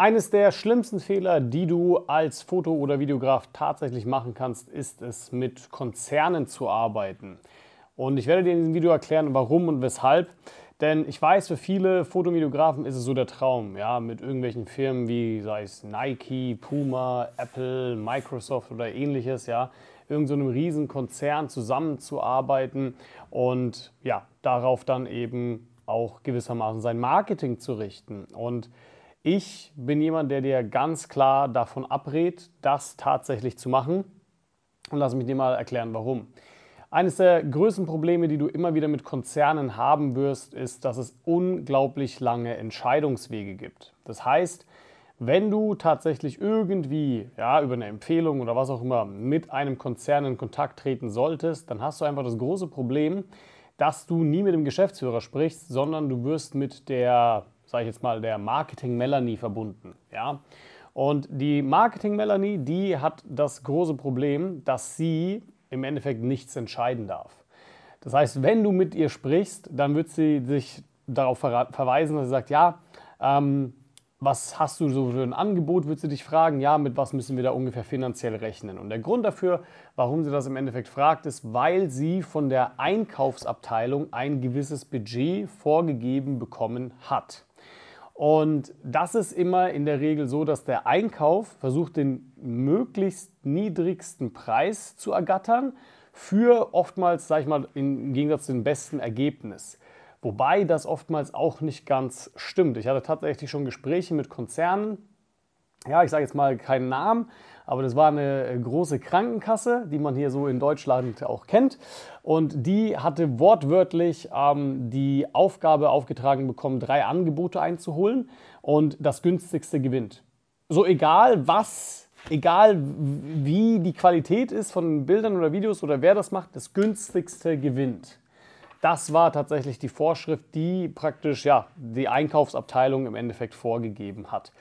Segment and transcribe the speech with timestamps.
[0.00, 5.32] Eines der schlimmsten Fehler, die du als Foto- oder Videograf tatsächlich machen kannst, ist es,
[5.32, 7.40] mit Konzernen zu arbeiten.
[7.96, 10.30] Und ich werde dir in diesem Video erklären, warum und weshalb.
[10.80, 15.08] Denn ich weiß, für viele Fotovideografen ist es so der Traum, ja, mit irgendwelchen Firmen
[15.08, 19.72] wie, sei es Nike, Puma, Apple, Microsoft oder ähnliches, ja,
[20.08, 22.94] irgend so einem riesen Konzern zusammenzuarbeiten
[23.30, 28.26] und ja, darauf dann eben auch gewissermaßen sein Marketing zu richten.
[28.26, 28.70] Und
[29.22, 34.04] ich bin jemand, der dir ganz klar davon abrät, das tatsächlich zu machen.
[34.90, 36.28] Und lass mich dir mal erklären, warum.
[36.90, 41.18] Eines der größten Probleme, die du immer wieder mit Konzernen haben wirst, ist, dass es
[41.24, 43.92] unglaublich lange Entscheidungswege gibt.
[44.04, 44.64] Das heißt,
[45.18, 50.24] wenn du tatsächlich irgendwie ja, über eine Empfehlung oder was auch immer mit einem Konzern
[50.24, 53.24] in Kontakt treten solltest, dann hast du einfach das große Problem,
[53.76, 58.02] dass du nie mit dem Geschäftsführer sprichst, sondern du wirst mit der, sage ich jetzt
[58.02, 59.94] mal, der Marketing Melanie verbunden.
[60.10, 60.40] Ja?
[60.94, 67.06] Und die Marketing Melanie, die hat das große Problem, dass sie im Endeffekt nichts entscheiden
[67.06, 67.44] darf.
[68.00, 72.30] Das heißt, wenn du mit ihr sprichst, dann wird sie sich darauf verweisen, dass sie
[72.30, 72.78] sagt, ja,
[73.20, 73.74] ähm,
[74.20, 77.36] was hast du so für ein Angebot, wird sie dich fragen, ja, mit was müssen
[77.36, 78.78] wir da ungefähr finanziell rechnen.
[78.78, 79.62] Und der Grund dafür,
[79.94, 85.48] warum sie das im Endeffekt fragt, ist, weil sie von der Einkaufsabteilung ein gewisses Budget
[85.48, 87.44] vorgegeben bekommen hat.
[88.18, 94.32] Und das ist immer in der Regel so, dass der Einkauf versucht, den möglichst niedrigsten
[94.32, 95.74] Preis zu ergattern
[96.12, 99.78] für oftmals, sag ich mal, im Gegensatz zu dem besten Ergebnis.
[100.20, 102.76] Wobei das oftmals auch nicht ganz stimmt.
[102.76, 104.98] Ich hatte tatsächlich schon Gespräche mit Konzernen.
[105.86, 107.30] Ja, ich sage jetzt mal keinen Namen,
[107.68, 111.78] aber das war eine große Krankenkasse, die man hier so in Deutschland auch kennt.
[112.22, 118.30] Und die hatte wortwörtlich ähm, die Aufgabe aufgetragen bekommen, drei Angebote einzuholen
[118.62, 120.22] und das günstigste gewinnt.
[120.70, 126.32] So egal was, egal wie die Qualität ist von Bildern oder Videos oder wer das
[126.32, 128.18] macht, das günstigste gewinnt.
[128.80, 134.52] Das war tatsächlich die Vorschrift, die praktisch ja, die Einkaufsabteilung im Endeffekt vorgegeben hat.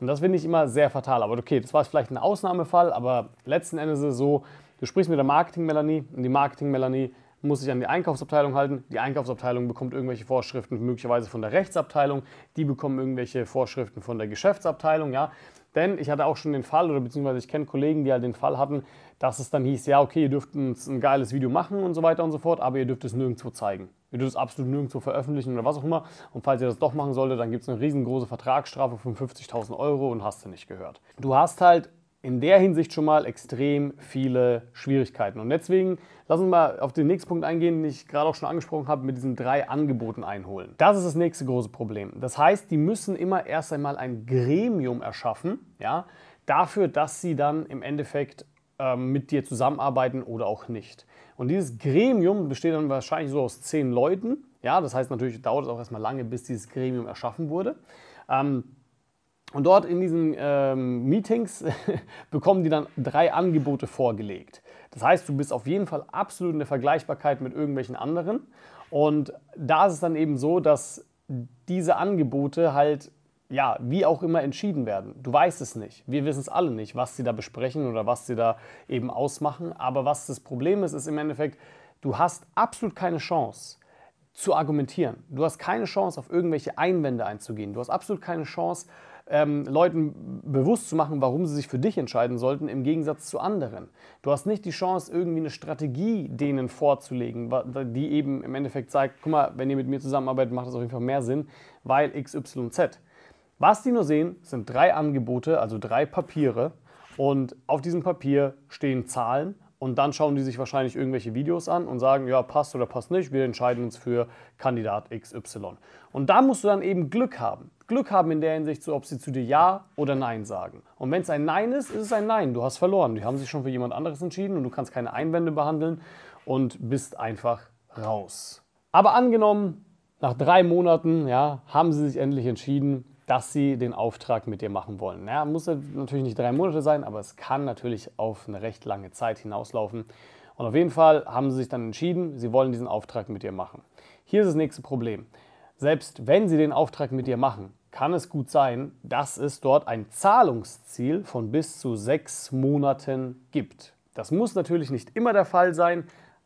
[0.00, 1.22] Und das finde ich immer sehr fatal.
[1.22, 4.44] Aber okay, das war vielleicht ein Ausnahmefall, aber letzten Endes ist es so,
[4.80, 8.84] du sprichst mit der Marketing-Melanie und die Marketing-Melanie muss sich an die Einkaufsabteilung halten.
[8.90, 12.22] Die Einkaufsabteilung bekommt irgendwelche Vorschriften möglicherweise von der Rechtsabteilung.
[12.56, 15.12] Die bekommen irgendwelche Vorschriften von der Geschäftsabteilung.
[15.12, 15.32] Ja?
[15.76, 18.34] Denn ich hatte auch schon den Fall, oder beziehungsweise ich kenne Kollegen, die halt den
[18.34, 18.82] Fall hatten,
[19.18, 22.02] dass es dann hieß, ja, okay, ihr dürft uns ein geiles Video machen und so
[22.02, 23.90] weiter und so fort, aber ihr dürft es nirgendwo zeigen.
[24.10, 26.04] Ihr dürft es absolut nirgendwo veröffentlichen oder was auch immer.
[26.32, 29.76] Und falls ihr das doch machen solltet, dann gibt es eine riesengroße Vertragsstrafe von 50.000
[29.76, 31.00] Euro und hast du nicht gehört.
[31.20, 31.90] Du hast halt
[32.26, 35.38] in der Hinsicht schon mal extrem viele Schwierigkeiten.
[35.38, 38.48] Und deswegen lass uns mal auf den nächsten Punkt eingehen, den ich gerade auch schon
[38.48, 40.74] angesprochen habe, mit diesen drei Angeboten einholen.
[40.76, 42.14] Das ist das nächste große Problem.
[42.20, 46.06] Das heißt, die müssen immer erst einmal ein Gremium erschaffen, ja,
[46.46, 48.44] dafür, dass sie dann im Endeffekt
[48.80, 51.06] ähm, mit dir zusammenarbeiten oder auch nicht.
[51.36, 54.38] Und dieses Gremium besteht dann wahrscheinlich so aus zehn Leuten.
[54.62, 57.76] Ja, das heißt natürlich dauert es auch erstmal lange, bis dieses Gremium erschaffen wurde.
[58.28, 58.64] Ähm,
[59.56, 61.64] und dort in diesen ähm, Meetings
[62.30, 64.60] bekommen die dann drei Angebote vorgelegt.
[64.90, 68.46] Das heißt, du bist auf jeden Fall absolut in der Vergleichbarkeit mit irgendwelchen anderen.
[68.90, 71.06] Und da ist es dann eben so, dass
[71.68, 73.10] diese Angebote halt
[73.48, 75.14] ja, wie auch immer entschieden werden.
[75.22, 76.04] Du weißt es nicht.
[76.06, 79.72] Wir wissen es alle nicht, was sie da besprechen oder was sie da eben ausmachen.
[79.72, 81.58] Aber was das Problem ist, ist im Endeffekt,
[82.02, 83.78] du hast absolut keine Chance
[84.34, 85.24] zu argumentieren.
[85.30, 87.72] Du hast keine Chance, auf irgendwelche Einwände einzugehen.
[87.72, 88.86] Du hast absolut keine Chance,
[89.28, 93.40] ähm, Leuten bewusst zu machen, warum sie sich für dich entscheiden sollten, im Gegensatz zu
[93.40, 93.88] anderen.
[94.22, 97.52] Du hast nicht die Chance, irgendwie eine Strategie denen vorzulegen,
[97.92, 100.80] die eben im Endeffekt sagt, guck mal, wenn ihr mit mir zusammenarbeitet, macht das auf
[100.80, 101.48] jeden Fall mehr Sinn,
[101.82, 103.00] weil XYZ.
[103.58, 106.72] Was die nur sehen, sind drei Angebote, also drei Papiere.
[107.16, 109.54] Und auf diesem Papier stehen Zahlen.
[109.78, 113.10] Und dann schauen die sich wahrscheinlich irgendwelche Videos an und sagen, ja, passt oder passt
[113.10, 113.32] nicht.
[113.32, 114.26] Wir entscheiden uns für
[114.58, 115.76] Kandidat XY.
[116.12, 117.70] Und da musst du dann eben Glück haben.
[117.86, 120.82] Glück haben in der Hinsicht, so, ob sie zu dir Ja oder Nein sagen.
[120.98, 122.52] Und wenn es ein Nein ist, ist es ein Nein.
[122.54, 123.14] Du hast verloren.
[123.14, 126.00] Die haben sich schon für jemand anderes entschieden und du kannst keine Einwände behandeln
[126.44, 127.62] und bist einfach
[127.96, 128.62] raus.
[128.92, 129.84] Aber angenommen,
[130.20, 134.70] nach drei Monaten ja, haben sie sich endlich entschieden, dass sie den Auftrag mit dir
[134.70, 135.26] machen wollen.
[135.26, 139.10] Ja, muss natürlich nicht drei Monate sein, aber es kann natürlich auf eine recht lange
[139.10, 140.06] Zeit hinauslaufen.
[140.54, 143.52] Und auf jeden Fall haben sie sich dann entschieden, sie wollen diesen Auftrag mit dir
[143.52, 143.82] machen.
[144.24, 145.26] Hier ist das nächste Problem.
[145.78, 149.88] Selbst wenn sie den Auftrag mit dir machen, kann es gut sein, dass es dort
[149.88, 153.92] ein Zahlungsziel von bis zu sechs Monaten gibt.
[154.14, 156.04] Das muss natürlich nicht immer der Fall sein,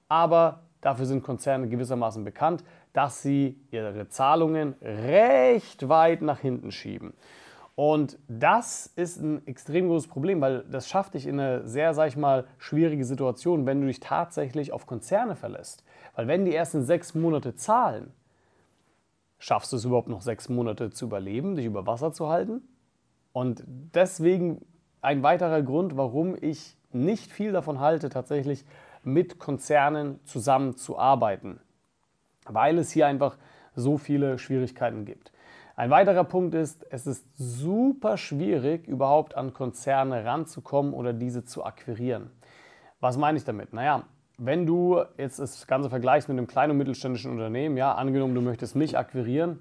[0.09, 7.13] aber dafür sind Konzerne gewissermaßen bekannt, dass sie ihre Zahlungen recht weit nach hinten schieben.
[7.77, 12.09] Und das ist ein extrem großes Problem, weil das schafft dich in eine sehr, sag
[12.09, 15.85] ich mal, schwierige Situation, wenn du dich tatsächlich auf Konzerne verlässt.
[16.17, 18.13] Weil wenn die ersten sechs Monate zahlen,
[19.41, 22.63] schaffst du es überhaupt noch sechs Monate zu überleben, dich über Wasser zu halten?
[23.33, 24.65] Und deswegen
[25.01, 28.65] ein weiterer Grund, warum ich nicht viel davon halte, tatsächlich
[29.03, 31.59] mit Konzernen zusammenzuarbeiten,
[32.47, 33.39] weil es hier einfach
[33.75, 35.33] so viele Schwierigkeiten gibt.
[35.75, 41.65] Ein weiterer Punkt ist, es ist super schwierig, überhaupt an Konzerne ranzukommen oder diese zu
[41.65, 42.31] akquirieren.
[43.01, 43.73] Was meine ich damit?
[43.73, 44.05] Naja,
[44.43, 48.41] wenn du jetzt das Ganze vergleichst mit einem kleinen und mittelständischen Unternehmen, ja, angenommen, du
[48.41, 49.59] möchtest mich akquirieren,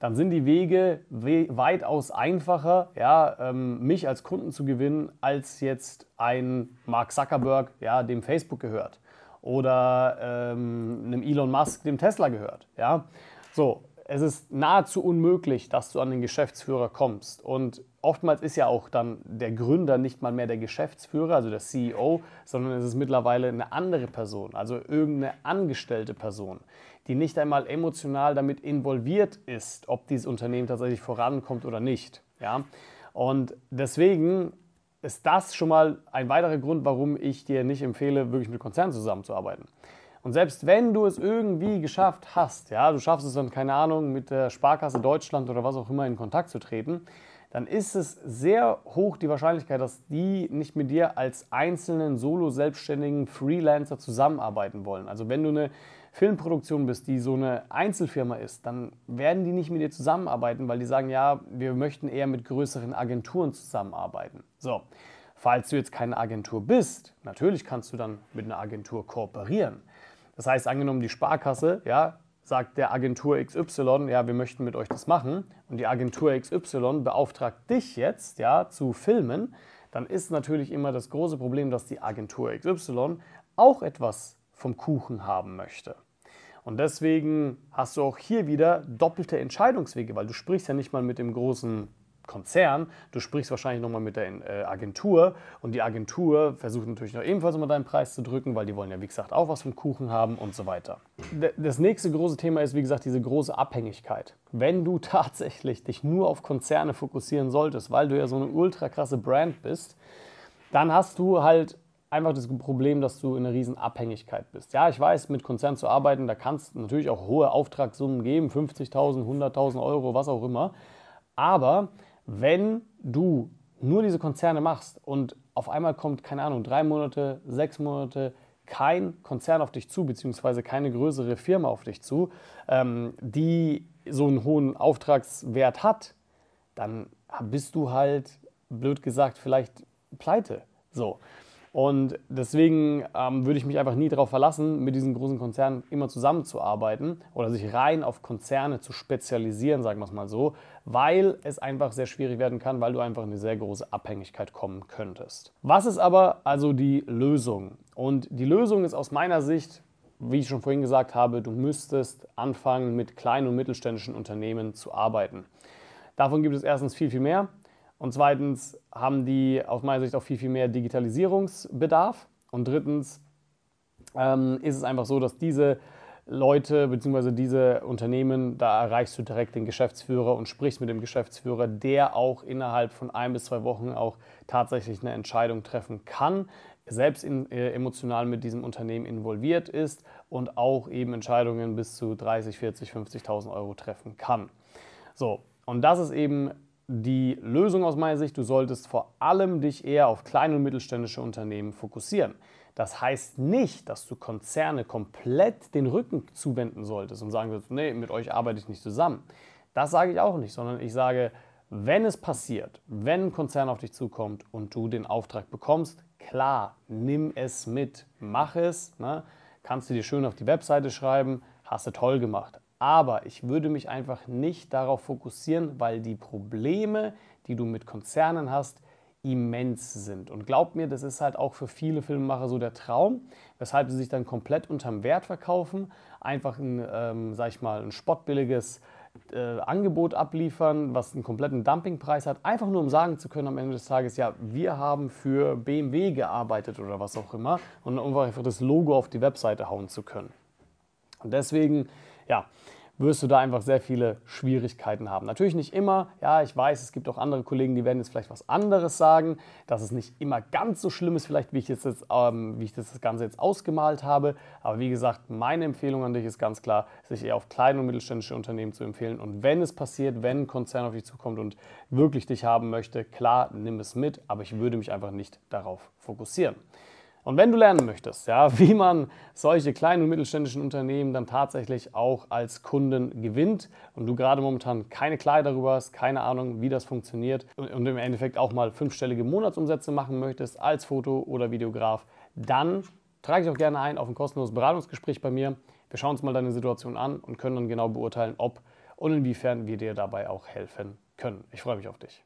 [0.00, 6.06] dann sind die Wege weitaus einfacher, ja, ähm, mich als Kunden zu gewinnen, als jetzt
[6.16, 8.98] ein Mark Zuckerberg, ja, dem Facebook gehört
[9.42, 12.66] oder ähm, einem Elon Musk, dem Tesla gehört.
[12.76, 13.04] Ja.
[13.52, 17.44] So, es ist nahezu unmöglich, dass du an den Geschäftsführer kommst.
[17.44, 21.60] Und oftmals ist ja auch dann der Gründer nicht mal mehr der Geschäftsführer, also der
[21.60, 26.58] CEO, sondern es ist mittlerweile eine andere Person, also irgendeine angestellte Person,
[27.06, 32.20] die nicht einmal emotional damit involviert ist, ob dieses Unternehmen tatsächlich vorankommt oder nicht.
[32.40, 32.64] Ja?
[33.12, 34.52] Und deswegen
[35.02, 38.92] ist das schon mal ein weiterer Grund, warum ich dir nicht empfehle, wirklich mit Konzernen
[38.92, 39.66] zusammenzuarbeiten.
[40.22, 44.12] Und selbst wenn du es irgendwie geschafft hast, ja, du schaffst es dann, keine Ahnung,
[44.12, 47.06] mit der Sparkasse Deutschland oder was auch immer in Kontakt zu treten,
[47.50, 53.26] dann ist es sehr hoch die Wahrscheinlichkeit, dass die nicht mit dir als einzelnen Solo-Selbstständigen
[53.26, 55.08] Freelancer zusammenarbeiten wollen.
[55.08, 55.70] Also wenn du eine
[56.12, 60.78] Filmproduktion bist, die so eine Einzelfirma ist, dann werden die nicht mit dir zusammenarbeiten, weil
[60.78, 64.44] die sagen, ja, wir möchten eher mit größeren Agenturen zusammenarbeiten.
[64.58, 64.82] So,
[65.34, 69.82] falls du jetzt keine Agentur bist, natürlich kannst du dann mit einer Agentur kooperieren.
[70.40, 74.88] Das heißt, angenommen, die Sparkasse ja, sagt der Agentur XY, ja, wir möchten mit euch
[74.88, 79.54] das machen und die Agentur XY beauftragt dich jetzt ja, zu filmen,
[79.90, 83.18] dann ist natürlich immer das große Problem, dass die Agentur XY
[83.56, 85.94] auch etwas vom Kuchen haben möchte.
[86.64, 91.02] Und deswegen hast du auch hier wieder doppelte Entscheidungswege, weil du sprichst ja nicht mal
[91.02, 91.88] mit dem großen
[92.26, 97.22] Konzern, du sprichst wahrscheinlich nochmal mit der äh, Agentur und die Agentur versucht natürlich noch
[97.22, 99.74] ebenfalls mal deinen Preis zu drücken, weil die wollen ja wie gesagt auch was vom
[99.74, 101.00] Kuchen haben und so weiter.
[101.56, 104.34] Das nächste große Thema ist wie gesagt diese große Abhängigkeit.
[104.52, 108.88] Wenn du tatsächlich dich nur auf Konzerne fokussieren solltest, weil du ja so eine ultra
[108.88, 109.96] krasse Brand bist,
[110.72, 111.78] dann hast du halt
[112.10, 114.72] einfach das Problem, dass du in einer riesen Abhängigkeit bist.
[114.72, 118.48] Ja, ich weiß, mit Konzernen zu arbeiten, da kannst du natürlich auch hohe Auftragssummen geben,
[118.48, 120.74] 50.000, 100.000 Euro, was auch immer.
[121.36, 121.88] Aber
[122.32, 123.50] wenn du
[123.80, 128.34] nur diese Konzerne machst und auf einmal kommt, keine Ahnung, drei Monate, sechs Monate
[128.66, 132.30] kein Konzern auf dich zu, beziehungsweise keine größere Firma auf dich zu,
[132.68, 136.14] ähm, die so einen hohen Auftragswert hat,
[136.76, 137.08] dann
[137.42, 138.38] bist du halt,
[138.68, 139.84] blöd gesagt, vielleicht
[140.18, 140.62] pleite.
[140.92, 141.18] So.
[141.72, 146.08] Und deswegen ähm, würde ich mich einfach nie darauf verlassen, mit diesen großen Konzernen immer
[146.08, 151.60] zusammenzuarbeiten oder sich rein auf Konzerne zu spezialisieren, sagen wir es mal so, weil es
[151.60, 155.52] einfach sehr schwierig werden kann, weil du einfach in eine sehr große Abhängigkeit kommen könntest.
[155.62, 157.78] Was ist aber also die Lösung?
[157.94, 159.82] Und die Lösung ist aus meiner Sicht,
[160.18, 164.92] wie ich schon vorhin gesagt habe, du müsstest anfangen, mit kleinen und mittelständischen Unternehmen zu
[164.92, 165.44] arbeiten.
[166.16, 167.48] Davon gibt es erstens viel, viel mehr.
[168.00, 172.28] Und zweitens haben die aus meiner Sicht auch viel, viel mehr Digitalisierungsbedarf.
[172.50, 173.22] Und drittens
[174.16, 175.78] ähm, ist es einfach so, dass diese
[176.24, 177.32] Leute bzw.
[177.32, 182.42] diese Unternehmen, da erreichst du direkt den Geschäftsführer und sprichst mit dem Geschäftsführer, der auch
[182.42, 184.16] innerhalb von ein bis zwei Wochen auch
[184.46, 186.48] tatsächlich eine Entscheidung treffen kann,
[186.86, 192.14] selbst in, äh, emotional mit diesem Unternehmen involviert ist und auch eben Entscheidungen bis zu
[192.14, 194.48] 30, 40, 50.000 Euro treffen kann.
[195.14, 196.50] So, und das ist eben
[196.92, 201.22] die Lösung aus meiner Sicht, du solltest vor allem dich eher auf kleine und mittelständische
[201.22, 202.34] Unternehmen fokussieren.
[202.74, 207.94] Das heißt nicht, dass du Konzerne komplett den Rücken zuwenden solltest und sagen solltest, nee,
[207.94, 209.22] mit euch arbeite ich nicht zusammen.
[209.72, 211.30] Das sage ich auch nicht, sondern ich sage,
[211.68, 216.76] wenn es passiert, wenn ein Konzern auf dich zukommt und du den Auftrag bekommst, klar,
[216.88, 219.22] nimm es mit, mach es, ne?
[219.62, 222.60] kannst du dir schön auf die Webseite schreiben, hast du toll gemacht.
[222.80, 227.12] Aber ich würde mich einfach nicht darauf fokussieren, weil die Probleme,
[227.46, 228.82] die du mit Konzernen hast,
[229.22, 230.30] immens sind.
[230.30, 233.20] Und glaub mir, das ist halt auch für viele Filmemacher so der Traum,
[233.58, 237.92] weshalb sie sich dann komplett unterm Wert verkaufen, einfach ein, ähm, sag ich mal, ein
[237.92, 238.80] spottbilliges
[239.32, 243.58] äh, Angebot abliefern, was einen kompletten Dumpingpreis hat, einfach nur um sagen zu können am
[243.58, 248.16] Ende des Tages, ja, wir haben für BMW gearbeitet oder was auch immer und um
[248.16, 250.32] einfach das Logo auf die Webseite hauen zu können.
[251.22, 251.90] Und deswegen
[252.30, 252.46] ja,
[252.96, 255.26] wirst du da einfach sehr viele Schwierigkeiten haben.
[255.26, 256.08] Natürlich nicht immer.
[256.20, 259.38] Ja, ich weiß, es gibt auch andere Kollegen, die werden jetzt vielleicht was anderes sagen,
[259.66, 262.74] dass es nicht immer ganz so schlimm ist, vielleicht wie ich, jetzt, ähm, wie ich
[262.74, 264.36] das Ganze jetzt ausgemalt habe.
[264.62, 267.86] Aber wie gesagt, meine Empfehlung an dich ist ganz klar, sich eher auf kleine und
[267.86, 269.18] mittelständische Unternehmen zu empfehlen.
[269.18, 271.56] Und wenn es passiert, wenn ein Konzern auf dich zukommt und
[271.88, 275.90] wirklich dich haben möchte, klar, nimm es mit, aber ich würde mich einfach nicht darauf
[275.98, 276.54] fokussieren.
[277.22, 281.94] Und wenn du lernen möchtest, ja, wie man solche kleinen und mittelständischen Unternehmen dann tatsächlich
[281.94, 286.68] auch als Kunden gewinnt und du gerade momentan keine Klarheit darüber hast, keine Ahnung, wie
[286.68, 292.06] das funktioniert und im Endeffekt auch mal fünfstellige Monatsumsätze machen möchtest als Foto- oder Videograf,
[292.34, 292.84] dann
[293.22, 295.56] trage dich auch gerne ein auf ein kostenloses Beratungsgespräch bei mir.
[295.90, 298.60] Wir schauen uns mal deine Situation an und können dann genau beurteilen, ob
[298.96, 301.44] und inwiefern wir dir dabei auch helfen können.
[301.50, 302.24] Ich freue mich auf dich.